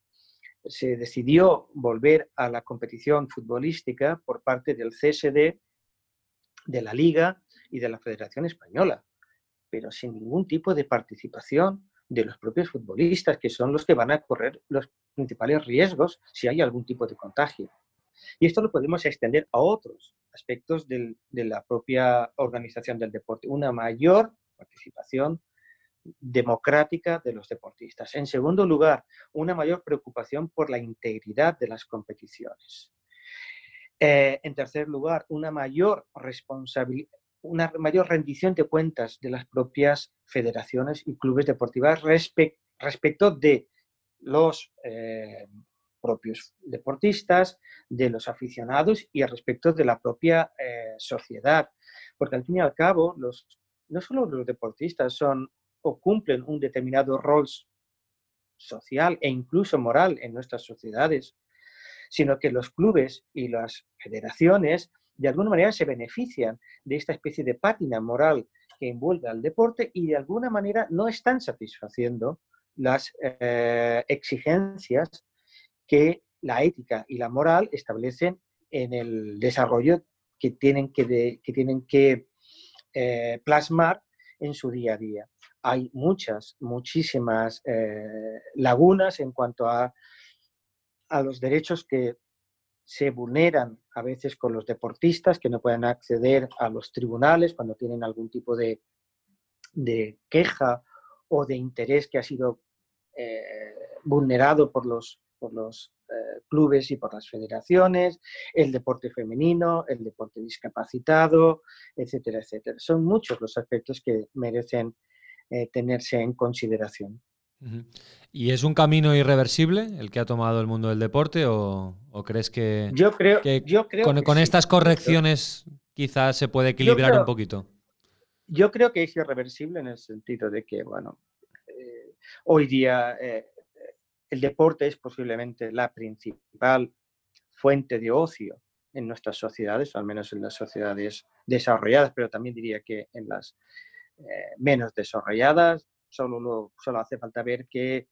se 0.65 0.97
decidió 0.97 1.69
volver 1.75 2.31
a 2.37 2.49
la 2.49 2.63
competición 2.63 3.29
futbolística 3.29 4.23
por 4.25 4.43
parte 4.43 4.75
del 4.75 4.91
CSD, 4.91 5.59
de 6.65 6.83
la 6.83 6.95
Liga 6.95 7.43
y 7.71 7.81
de 7.81 7.89
la 7.91 7.99
Federación 7.99 8.47
Española, 8.47 9.05
pero 9.73 9.91
sin 9.91 10.13
ningún 10.13 10.47
tipo 10.47 10.75
de 10.75 10.85
participación 10.85 11.89
de 12.07 12.27
los 12.27 12.37
propios 12.37 12.69
futbolistas, 12.69 13.39
que 13.39 13.49
son 13.49 13.73
los 13.73 13.87
que 13.87 13.95
van 13.95 14.11
a 14.11 14.21
correr 14.21 14.61
los 14.69 14.91
principales 15.15 15.65
riesgos 15.65 16.21
si 16.31 16.47
hay 16.47 16.61
algún 16.61 16.85
tipo 16.85 17.07
de 17.07 17.17
contagio. 17.17 17.71
Y 18.39 18.45
esto 18.45 18.61
lo 18.61 18.71
podemos 18.71 19.03
extender 19.07 19.49
a 19.51 19.59
otros 19.59 20.15
aspectos 20.31 20.87
del, 20.87 21.17
de 21.31 21.45
la 21.47 21.65
propia 21.65 22.31
organización 22.37 22.99
del 22.99 23.11
deporte, 23.11 23.49
una 23.49 23.73
mayor 23.73 24.35
participación 24.59 25.41
democrática 26.21 27.23
de 27.25 27.33
los 27.33 27.49
deportistas. 27.49 28.15
En 28.15 28.27
segundo 28.27 28.67
lugar, 28.67 29.07
una 29.33 29.55
mayor 29.55 29.83
preocupación 29.83 30.51
por 30.51 30.69
la 30.69 30.77
integridad 30.77 31.59
de 31.59 31.69
las 31.69 31.87
competiciones. 31.87 32.93
Eh, 33.99 34.39
en 34.43 34.55
tercer 34.55 34.87
lugar, 34.87 35.25
una 35.31 35.51
mayor 35.51 36.07
responsabilidad, 36.15 37.09
una 37.43 37.73
mayor 37.79 38.09
rendición 38.09 38.55
de 38.55 38.65
cuentas 38.65 39.19
de 39.21 39.31
las 39.31 39.47
propias 39.47 40.13
federaciones 40.25 41.03
y 41.07 41.17
clubes 41.17 41.47
deportivas 41.47 42.03
respe 42.03 42.59
respecto 42.79 43.31
de 43.31 43.69
los 44.21 44.73
eh, 44.85 45.49
propios 46.01 46.55
deportistas, 46.61 47.59
de 47.89 48.11
los 48.11 48.29
aficionados 48.29 49.09
y 49.13 49.25
respecto 49.25 49.73
de 49.73 49.85
la 49.85 49.99
propia 49.99 50.53
eh, 50.59 50.95
sociedad. 50.99 51.71
Porque 52.17 52.37
al 52.37 52.45
fin 52.45 52.57
y 52.57 52.61
al 52.61 52.75
cabo, 52.75 53.15
los, 53.19 53.47
no 53.89 54.01
solo 54.01 54.27
los 54.27 54.47
deportistas 54.47 55.15
son 55.15 55.51
o 55.83 55.99
cumplen 55.99 56.43
un 56.47 56.61
determinado 56.61 57.19
rol 57.19 57.47
social 58.57 59.19
e 59.21 59.29
incluso 59.29 59.79
moral 59.79 60.19
en 60.23 60.33
nuestras 60.33 60.65
sociedades, 60.65 61.37
sino 62.09 62.39
que 62.39 62.51
los 62.51 62.71
clubes 62.71 63.25
y 63.33 63.49
las 63.49 63.87
federaciones 63.99 64.93
de 65.17 65.29
alguna 65.29 65.51
manera 65.51 65.73
se 65.73 65.85
benefician 65.85 66.59
de 66.85 66.97
esta 66.97 67.13
especie 67.13 67.45
de 67.45 67.55
pátina 67.55 68.01
moral 68.01 68.49
que 68.79 68.89
envuelve 68.89 69.29
al 69.29 69.43
deporte 69.43 69.91
y 69.95 70.09
de 70.09 70.17
alguna 70.17 70.51
manera 70.51 70.87
no 70.91 71.09
están 71.09 71.41
satisfaciendo 71.41 72.41
las 72.77 73.13
eh, 73.23 74.05
exigencias 74.09 75.25
que 75.87 76.23
la 76.41 76.63
ética 76.63 77.05
y 77.09 77.19
la 77.19 77.29
moral 77.29 77.69
establecen 77.73 78.41
en 78.71 78.93
el 78.95 79.39
desarrollo 79.39 80.03
que 80.39 80.53
tienen 80.53 80.93
que, 80.93 81.41
que, 81.43 81.53
tienen 81.53 81.87
que 81.87 82.27
eh, 82.95 83.41
plasmar 83.45 84.03
en 84.41 84.55
su 84.55 84.71
día 84.71 84.95
a 84.95 84.99
día. 84.99 85.29
Hay 85.63 85.91
muchas, 85.93 86.57
muchísimas 86.59 87.63
eh, 87.65 88.41
lagunas 88.57 89.21
en 89.21 89.31
cuanto 89.31 89.69
a, 89.69 89.95
a 91.09 91.23
los 91.23 91.39
derechos 91.39 91.87
que 91.87 92.17
se 92.93 93.09
vulneran 93.09 93.81
a 93.95 94.03
veces 94.03 94.37
con 94.37 94.53
los 94.53 94.67
deportistas 94.67 95.39
que 95.39 95.49
no 95.49 95.63
pueden 95.63 95.83
acceder 95.83 96.47
a 96.59 96.69
los 96.69 96.93
tribunales 96.93 97.55
cuando 97.55 97.75
tienen 97.75 98.05
algún 98.05 98.29
tipo 98.29 98.55
de, 98.55 98.83
de 99.73 100.19
queja 100.29 100.83
o 101.29 101.47
de 101.47 101.57
interés 101.57 102.07
que 102.07 102.19
ha 102.19 102.23
sido 102.23 102.61
eh, 103.17 103.75
vulnerado 104.05 104.71
por 104.71 104.85
los, 104.85 105.23
por 105.39 105.55
los 105.55 105.95
eh, 106.11 106.43
clubes 106.51 106.91
y 106.91 106.99
por 106.99 107.15
las 107.15 107.31
federaciones, 107.31 108.21
el 108.53 108.71
deporte 108.71 109.11
femenino, 109.11 109.87
el 109.89 110.05
deporte 110.05 110.41
discapacitado, 110.41 111.63
etcétera, 111.97 112.41
etcétera. 112.41 112.77
Son 112.79 113.03
muchos 113.07 113.41
los 113.41 113.57
aspectos 113.57 114.03
que 114.05 114.29
merecen 114.35 114.95
eh, 115.49 115.71
tenerse 115.73 116.21
en 116.21 116.35
consideración. 116.35 117.23
¿Y 118.33 118.51
es 118.51 118.65
un 118.65 118.75
camino 118.75 119.15
irreversible 119.15 119.89
el 119.99 120.11
que 120.11 120.21
ha 120.21 120.25
tomado 120.25 120.61
el 120.61 120.67
mundo 120.67 120.89
del 120.89 120.99
deporte 120.99 121.45
o, 121.47 121.97
crees 122.27 122.51
que, 122.51 122.91
yo 122.95 123.13
creo, 123.13 123.41
yo 123.65 123.89
creo 123.89 124.05
con, 124.05 124.23
con 124.23 124.39
estas 124.39 124.67
correcciones 124.67 125.65
quizás 125.95 126.37
se 126.37 126.49
puede 126.49 126.71
equilibrar 126.71 127.19
un 127.19 127.25
poquito? 127.25 127.67
Yo 128.47 128.71
creo 128.71 128.93
que 128.93 129.03
es 129.03 129.17
irreversible 129.17 129.81
en 129.81 129.89
el 129.89 129.99
sentido 129.99 130.51
de 130.51 130.65
que, 130.65 130.83
bueno, 130.83 131.19
eh, 131.67 132.17
hoy 132.45 132.67
día 132.67 133.17
eh, 133.21 133.47
el 134.31 134.41
deporte 134.41 134.87
es 134.87 134.97
posiblemente 134.97 135.71
la 135.71 135.93
principal 135.93 136.93
fuente 137.51 137.99
de 137.99 138.11
ocio 138.11 138.61
en 138.93 139.07
nuestras 139.07 139.37
sociedades, 139.37 139.95
o 139.95 139.99
al 139.99 140.05
menos 140.05 140.33
en 140.33 140.43
las 140.43 140.55
sociedades 140.55 141.25
desarrolladas, 141.47 142.13
pero 142.15 142.29
también 142.29 142.55
diría 142.55 142.81
que 142.81 143.09
en 143.13 143.29
las 143.29 143.57
eh, 144.19 144.55
menos 144.59 144.95
desarrolladas, 144.95 145.87
solo, 146.13 146.73
solo 146.79 146.99
hace 147.01 147.19
falta 147.19 147.43
ver 147.43 147.67
que 147.69 148.07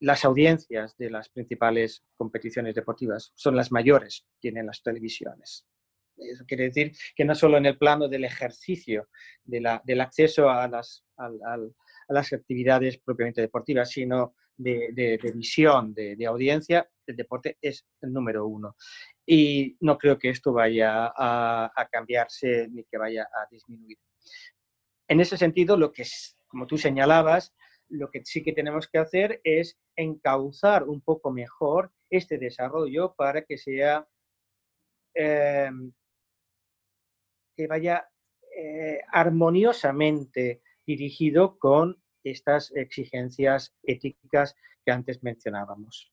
las 0.00 0.24
audiencias 0.24 0.96
de 0.96 1.10
las 1.10 1.28
principales 1.28 2.04
competiciones 2.16 2.74
deportivas 2.74 3.32
son 3.34 3.56
las 3.56 3.72
mayores 3.72 4.26
que 4.30 4.38
tienen 4.40 4.66
las 4.66 4.82
televisiones. 4.82 5.66
Eso 6.16 6.44
quiere 6.46 6.64
decir 6.64 6.92
que 7.14 7.24
no 7.24 7.34
solo 7.34 7.58
en 7.58 7.66
el 7.66 7.78
plano 7.78 8.08
del 8.08 8.24
ejercicio, 8.24 9.08
del 9.44 10.00
acceso 10.00 10.50
a 10.50 10.66
las, 10.68 11.04
las, 12.08 12.32
actividades 12.32 12.98
propiamente 12.98 13.40
deportivas, 13.40 13.90
sino 13.90 14.34
de, 14.56 15.18
visión, 15.34 15.94
de, 15.94 16.26
audiencia, 16.26 16.88
el 17.06 17.16
deporte 17.16 17.56
es 17.60 17.86
el 18.00 18.12
número 18.12 18.46
uno. 18.46 18.76
Y 19.24 19.76
no 19.80 19.96
creo 19.96 20.18
que 20.18 20.30
esto 20.30 20.52
vaya 20.52 21.12
a, 21.16 21.88
cambiarse 21.90 22.68
ni 22.68 22.84
que 22.84 22.98
vaya 22.98 23.22
a 23.24 23.46
disminuir. 23.50 23.98
En 25.08 25.20
ese 25.20 25.36
sentido, 25.36 25.76
lo 25.76 25.92
que, 25.92 26.04
como 26.46 26.66
tú 26.66 26.78
señalabas, 26.78 27.54
lo 27.88 28.10
que 28.10 28.24
sí 28.24 28.42
que 28.42 28.52
tenemos 28.52 28.86
que 28.86 28.98
hacer 28.98 29.40
es 29.42 29.78
encauzar 29.96 30.84
un 30.84 31.00
poco 31.00 31.32
mejor 31.32 31.92
este 32.10 32.38
desarrollo 32.38 33.14
para 33.14 33.42
que 33.42 33.58
sea 33.58 34.06
em, 35.14 35.92
que 37.56 37.66
vaya 37.66 38.08
eh, 38.56 39.00
armoniosamente 39.10 40.62
dirigido 40.86 41.58
con 41.58 42.02
estas 42.22 42.70
exigencias 42.74 43.74
éticas 43.82 44.54
que 44.84 44.92
antes 44.92 45.22
mencionábamos. 45.22 46.12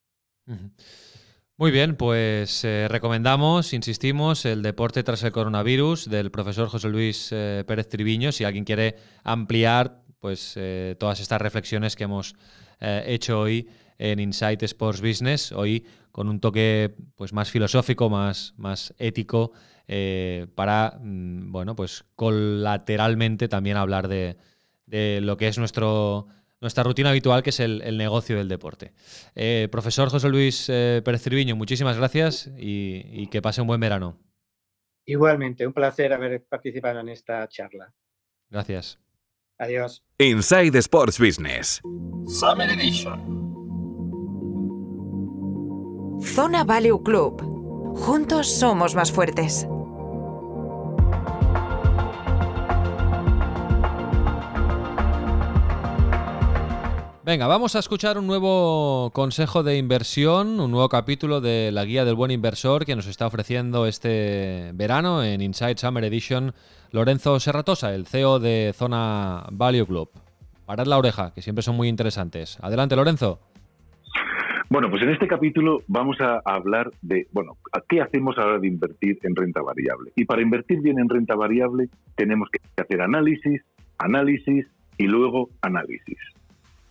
Muy 1.58 1.72
bien, 1.72 1.96
pues 1.96 2.66
eh, 2.66 2.88
recomendamos, 2.90 3.72
insistimos, 3.74 4.46
el 4.46 4.62
deporte 4.62 5.04
tras 5.04 5.24
el 5.24 5.32
coronavirus 5.32 6.10
del 6.10 6.30
profesor 6.30 6.68
José 6.68 6.90
Luis 6.90 7.30
eh, 7.32 7.64
Pérez 7.66 7.88
Triviño. 7.88 8.32
Si 8.32 8.44
alguien 8.44 8.66
quiere 8.66 8.96
ampliar 9.24 10.02
pues, 10.20 10.58
todas 10.98 11.20
estas 11.20 11.42
reflexiones 11.42 11.96
que 11.96 12.06
hemos 12.06 12.36
hecho 12.82 13.42
hoy 13.42 13.70
en 13.98 14.20
Insight 14.20 14.64
Sports 14.64 15.00
Business, 15.00 15.52
hoy 15.52 15.86
con 16.12 16.30
un 16.30 16.40
toque 16.40 16.96
pues, 17.16 17.32
más 17.32 17.52
filosófico, 17.52 18.10
más, 18.10 18.54
más 18.58 18.94
ético 18.98 19.52
eh, 19.88 20.48
para, 20.56 20.98
mm, 21.02 21.52
bueno, 21.52 21.76
pues 21.76 22.06
colateralmente 22.16 23.48
también 23.48 23.78
hablar 23.78 24.08
de, 24.08 24.38
lo 25.22 25.38
que 25.38 25.48
es 25.48 25.58
nuestro, 25.58 26.28
nuestra 26.66 26.84
rutina 26.84 27.12
habitual, 27.12 27.44
que 27.44 27.52
es 27.52 27.60
el, 27.60 27.96
negocio 27.96 28.38
del 28.38 28.48
deporte. 28.48 28.92
Eh, 29.36 29.68
profesor 29.72 30.10
José 30.10 30.30
Luis 30.30 30.66
eh, 30.68 31.02
Pérez 31.06 31.22
Triviño, 31.22 31.56
muchísimas 31.56 31.96
gracias 31.96 32.50
y, 32.58 33.28
que 33.28 33.42
pase 33.42 33.62
un 33.62 33.68
buen 33.68 33.80
verano. 33.80 34.18
Igualmente, 35.06 35.68
un 35.68 35.74
placer 35.74 36.12
haber 36.12 36.44
participado 36.46 37.00
en 37.00 37.10
esta 37.10 37.48
charla. 37.48 37.94
Gracias. 38.50 39.00
Adiós. 39.60 40.04
Inside 40.18 40.78
Sports 40.80 41.20
Business. 41.20 41.82
Summer 42.28 42.68
Edition. 42.72 43.46
Zona 46.24 46.64
Value 46.64 47.04
Club. 47.04 47.42
Juntos 47.96 48.48
somos 48.58 48.96
más 48.96 49.12
fuertes. 49.12 49.68
Venga, 57.26 57.48
vamos 57.48 57.76
a 57.76 57.80
escuchar 57.80 58.20
un 58.20 58.28
nuevo 58.28 59.10
consejo 59.12 59.64
de 59.64 59.80
inversión, 59.80 60.60
un 60.60 60.70
nuevo 60.70 60.90
capítulo 60.90 61.42
de 61.42 61.72
la 61.72 61.84
guía 61.84 62.06
del 62.06 62.14
buen 62.14 62.30
inversor 62.30 62.86
que 62.86 62.96
nos 62.96 63.08
está 63.08 63.26
ofreciendo 63.26 63.88
este 63.88 64.70
verano 64.76 65.24
en 65.24 65.42
Inside 65.42 65.76
Summer 65.80 66.04
Edition 66.04 66.54
Lorenzo 66.92 67.40
Serratosa, 67.40 67.96
el 67.96 68.06
CEO 68.06 68.38
de 68.38 68.74
Zona 68.76 69.44
Value 69.52 69.88
Club. 69.88 70.10
Parad 70.68 70.86
la 70.86 71.00
oreja, 71.00 71.34
que 71.34 71.42
siempre 71.42 71.64
son 71.64 71.76
muy 71.76 71.88
interesantes. 71.88 72.60
Adelante, 72.62 72.96
Lorenzo. 72.96 73.40
Bueno, 74.70 74.92
pues 74.92 75.02
en 75.02 75.10
este 75.10 75.28
capítulo 75.28 75.80
vamos 75.88 76.22
a 76.22 76.44
hablar 76.46 76.92
de, 77.02 77.28
bueno, 77.32 77.58
¿qué 77.90 78.02
hacemos 78.02 78.38
a 78.38 78.42
la 78.42 78.48
hora 78.50 78.60
de 78.60 78.68
invertir 78.68 79.18
en 79.24 79.36
renta 79.36 79.64
variable? 79.64 80.12
Y 80.16 80.26
para 80.26 80.44
invertir 80.44 80.80
bien 80.80 81.00
en 81.00 81.10
renta 81.10 81.34
variable 81.34 81.90
tenemos 82.16 82.50
que 82.52 82.60
hacer 82.80 83.02
análisis, 83.02 83.64
análisis 83.98 84.68
y 85.00 85.08
luego 85.08 85.50
análisis. 85.64 86.20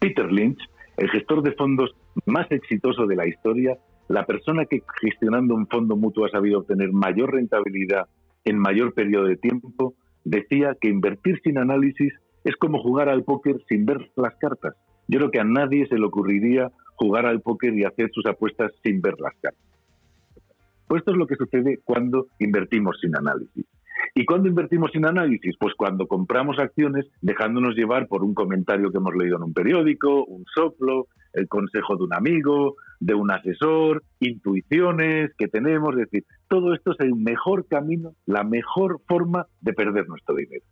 Peter 0.04 0.30
Lynch, 0.30 0.60
el 0.98 1.08
gestor 1.08 1.42
de 1.42 1.52
fondos 1.52 1.96
más 2.26 2.46
exitoso 2.52 3.06
de 3.06 3.16
la 3.16 3.26
historia, 3.26 3.78
la 4.08 4.26
persona 4.26 4.66
que 4.66 4.82
gestionando 5.00 5.54
un 5.54 5.66
fondo 5.66 5.96
mutuo 5.96 6.26
ha 6.26 6.28
sabido 6.28 6.58
obtener 6.58 6.92
mayor 6.92 7.32
rentabilidad 7.32 8.06
en 8.44 8.58
mayor 8.58 8.92
periodo 8.92 9.24
de 9.24 9.38
tiempo, 9.38 9.94
decía 10.22 10.76
que 10.78 10.90
invertir 10.90 11.40
sin 11.42 11.56
análisis 11.56 12.12
es 12.44 12.54
como 12.56 12.82
jugar 12.82 13.08
al 13.08 13.24
póker 13.24 13.56
sin 13.66 13.86
ver 13.86 14.10
las 14.16 14.36
cartas. 14.36 14.74
Yo 15.08 15.20
creo 15.20 15.30
que 15.30 15.40
a 15.40 15.44
nadie 15.44 15.86
se 15.86 15.96
le 15.96 16.04
ocurriría 16.04 16.70
jugar 16.96 17.24
al 17.24 17.40
póker 17.40 17.72
y 17.72 17.84
hacer 17.84 18.10
sus 18.12 18.26
apuestas 18.26 18.72
sin 18.82 19.00
ver 19.00 19.14
las 19.18 19.32
cartas. 19.40 19.64
Pues 20.86 21.00
esto 21.00 21.12
es 21.12 21.16
lo 21.16 21.26
que 21.26 21.36
sucede 21.36 21.80
cuando 21.82 22.26
invertimos 22.40 22.98
sin 23.00 23.16
análisis. 23.16 23.64
¿Y 24.16 24.24
cuándo 24.26 24.48
invertimos 24.48 24.92
sin 24.92 25.06
análisis? 25.06 25.56
Pues 25.58 25.74
cuando 25.74 26.06
compramos 26.06 26.60
acciones 26.60 27.04
dejándonos 27.20 27.74
llevar 27.74 28.06
por 28.06 28.22
un 28.22 28.32
comentario 28.32 28.90
que 28.92 28.98
hemos 28.98 29.14
leído 29.16 29.38
en 29.38 29.42
un 29.42 29.52
periódico, 29.52 30.24
un 30.24 30.44
soplo, 30.54 31.08
el 31.32 31.48
consejo 31.48 31.96
de 31.96 32.04
un 32.04 32.14
amigo, 32.14 32.76
de 33.00 33.14
un 33.14 33.32
asesor, 33.32 34.04
intuiciones 34.20 35.32
que 35.36 35.48
tenemos. 35.48 35.94
Es 35.94 36.08
decir, 36.10 36.24
todo 36.48 36.74
esto 36.74 36.92
es 36.92 37.00
el 37.00 37.16
mejor 37.16 37.66
camino, 37.66 38.12
la 38.24 38.44
mejor 38.44 39.00
forma 39.08 39.46
de 39.60 39.72
perder 39.72 40.06
nuestro 40.06 40.36
dinero. 40.36 40.64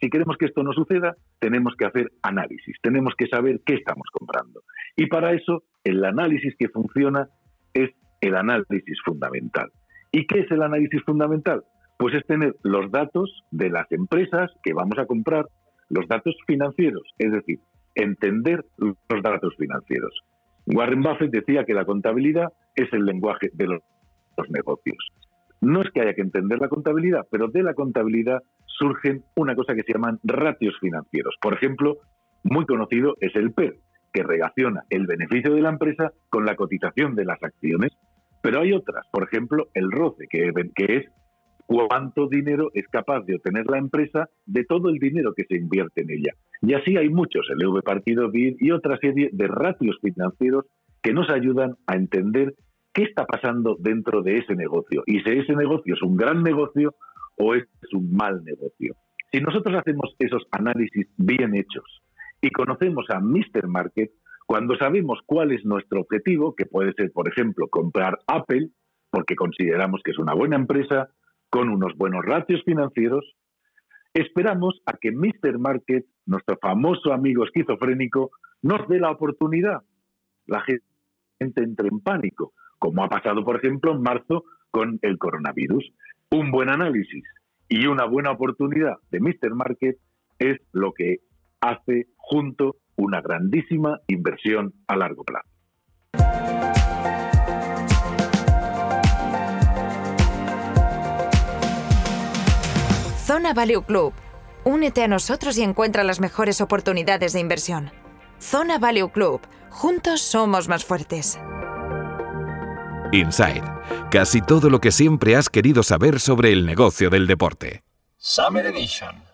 Si 0.00 0.08
queremos 0.08 0.38
que 0.38 0.46
esto 0.46 0.62
no 0.62 0.72
suceda, 0.72 1.14
tenemos 1.40 1.74
que 1.76 1.84
hacer 1.84 2.10
análisis, 2.22 2.74
tenemos 2.82 3.14
que 3.16 3.26
saber 3.26 3.60
qué 3.66 3.74
estamos 3.74 4.06
comprando. 4.10 4.62
Y 4.96 5.06
para 5.06 5.32
eso, 5.32 5.62
el 5.84 6.02
análisis 6.04 6.54
que 6.58 6.70
funciona 6.70 7.28
es 7.74 7.90
el 8.22 8.34
análisis 8.34 8.98
fundamental. 9.04 9.70
¿Y 10.10 10.26
qué 10.26 10.40
es 10.40 10.50
el 10.50 10.62
análisis 10.62 11.02
fundamental? 11.04 11.62
Pues 12.02 12.16
es 12.16 12.26
tener 12.26 12.56
los 12.64 12.90
datos 12.90 13.44
de 13.52 13.70
las 13.70 13.86
empresas 13.92 14.50
que 14.64 14.72
vamos 14.72 14.98
a 14.98 15.06
comprar, 15.06 15.46
los 15.88 16.08
datos 16.08 16.34
financieros, 16.48 17.04
es 17.16 17.30
decir, 17.30 17.60
entender 17.94 18.64
los 18.76 19.22
datos 19.22 19.54
financieros. 19.56 20.12
Warren 20.66 21.00
Buffett 21.00 21.30
decía 21.30 21.64
que 21.64 21.74
la 21.74 21.84
contabilidad 21.84 22.48
es 22.74 22.92
el 22.92 23.04
lenguaje 23.04 23.50
de 23.52 23.68
los, 23.68 23.82
negocios. 24.48 24.98
No 25.60 25.80
es 25.80 25.90
que 25.92 26.00
haya 26.00 26.14
que 26.14 26.22
entender 26.22 26.58
la 26.58 26.68
contabilidad, 26.68 27.24
pero 27.30 27.46
de 27.46 27.62
la 27.62 27.74
contabilidad 27.74 28.42
surgen 28.66 29.22
una 29.36 29.54
cosa 29.54 29.76
que 29.76 29.84
se 29.84 29.92
llaman 29.92 30.18
ratios 30.24 30.74
financieros. 30.80 31.36
Por 31.40 31.54
ejemplo, 31.54 31.98
muy 32.42 32.66
conocido 32.66 33.14
es 33.20 33.36
el 33.36 33.52
PER, 33.52 33.76
que 34.12 34.24
relaciona 34.24 34.82
el 34.90 35.06
beneficio 35.06 35.54
de 35.54 35.62
la 35.62 35.68
empresa 35.68 36.10
con 36.30 36.46
la 36.46 36.56
cotización 36.56 37.14
de 37.14 37.26
las 37.26 37.40
acciones. 37.40 37.92
Pero 38.42 38.58
hay 38.58 38.72
otras, 38.72 39.06
por 39.12 39.22
ejemplo, 39.22 39.68
el 39.74 39.92
ROCE, 39.92 40.26
que, 40.28 40.50
que 40.74 40.96
es 40.96 41.06
cuánto 41.72 42.28
dinero 42.28 42.70
es 42.74 42.86
capaz 42.88 43.20
de 43.20 43.36
obtener 43.36 43.66
la 43.66 43.78
empresa 43.78 44.28
de 44.46 44.64
todo 44.64 44.88
el 44.88 44.98
dinero 44.98 45.32
que 45.34 45.44
se 45.44 45.56
invierte 45.56 46.02
en 46.02 46.10
ella. 46.10 46.32
Y 46.60 46.74
así 46.74 46.96
hay 46.96 47.08
muchos, 47.08 47.46
el 47.50 47.66
V 47.66 47.82
partido 47.82 48.30
BID 48.30 48.56
y 48.60 48.70
otra 48.70 48.96
serie 48.98 49.30
de 49.32 49.48
ratios 49.48 49.98
financieros 50.00 50.66
que 51.02 51.12
nos 51.12 51.28
ayudan 51.30 51.76
a 51.86 51.96
entender 51.96 52.54
qué 52.92 53.04
está 53.04 53.24
pasando 53.24 53.76
dentro 53.80 54.22
de 54.22 54.38
ese 54.38 54.54
negocio 54.54 55.02
y 55.06 55.20
si 55.20 55.30
ese 55.30 55.54
negocio 55.54 55.94
es 55.94 56.02
un 56.02 56.16
gran 56.16 56.42
negocio 56.42 56.94
o 57.38 57.54
es 57.54 57.64
un 57.92 58.14
mal 58.14 58.44
negocio. 58.44 58.94
Si 59.32 59.40
nosotros 59.40 59.74
hacemos 59.78 60.14
esos 60.18 60.42
análisis 60.50 61.08
bien 61.16 61.56
hechos 61.56 62.02
y 62.40 62.50
conocemos 62.50 63.06
a 63.08 63.18
Mr. 63.18 63.66
Market, 63.66 64.10
cuando 64.46 64.76
sabemos 64.76 65.20
cuál 65.24 65.52
es 65.52 65.64
nuestro 65.64 66.02
objetivo, 66.02 66.54
que 66.54 66.66
puede 66.66 66.92
ser, 66.92 67.10
por 67.12 67.28
ejemplo, 67.28 67.68
comprar 67.68 68.18
Apple, 68.26 68.68
porque 69.10 69.34
consideramos 69.34 70.02
que 70.04 70.10
es 70.10 70.18
una 70.18 70.34
buena 70.34 70.56
empresa, 70.56 71.08
con 71.52 71.68
unos 71.68 71.94
buenos 71.98 72.24
ratios 72.24 72.62
financieros, 72.64 73.36
esperamos 74.14 74.80
a 74.86 74.94
que 74.94 75.12
Mr. 75.12 75.58
Market, 75.58 76.06
nuestro 76.24 76.56
famoso 76.56 77.12
amigo 77.12 77.44
esquizofrénico, 77.44 78.30
nos 78.62 78.88
dé 78.88 78.98
la 78.98 79.10
oportunidad. 79.10 79.82
La 80.46 80.62
gente 80.62 80.82
entre 81.40 81.88
en 81.88 82.00
pánico, 82.00 82.54
como 82.78 83.04
ha 83.04 83.08
pasado, 83.10 83.44
por 83.44 83.56
ejemplo, 83.56 83.92
en 83.92 84.00
marzo 84.00 84.44
con 84.70 84.98
el 85.02 85.18
coronavirus. 85.18 85.92
Un 86.30 86.50
buen 86.50 86.70
análisis 86.70 87.22
y 87.68 87.86
una 87.86 88.06
buena 88.06 88.30
oportunidad 88.30 88.96
de 89.10 89.20
Mr. 89.20 89.54
Market 89.54 89.98
es 90.38 90.58
lo 90.72 90.92
que 90.92 91.18
hace 91.60 92.06
junto 92.16 92.76
una 92.96 93.20
grandísima 93.20 94.00
inversión 94.06 94.72
a 94.86 94.96
largo 94.96 95.22
plazo. 95.22 95.51
Zona 103.32 103.54
Value 103.54 103.82
Club. 103.82 104.12
Únete 104.62 105.02
a 105.02 105.08
nosotros 105.08 105.56
y 105.56 105.62
encuentra 105.62 106.04
las 106.04 106.20
mejores 106.20 106.60
oportunidades 106.60 107.32
de 107.32 107.40
inversión. 107.40 107.90
Zona 108.38 108.76
Value 108.76 109.10
Club. 109.10 109.40
Juntos 109.70 110.20
somos 110.20 110.68
más 110.68 110.84
fuertes. 110.84 111.40
Inside. 113.10 113.62
Casi 114.10 114.42
todo 114.42 114.68
lo 114.68 114.82
que 114.82 114.92
siempre 114.92 115.34
has 115.34 115.48
querido 115.48 115.82
saber 115.82 116.20
sobre 116.20 116.52
el 116.52 116.66
negocio 116.66 117.08
del 117.08 117.26
deporte. 117.26 117.82
Summer 118.18 118.66
Edition. 118.66 119.31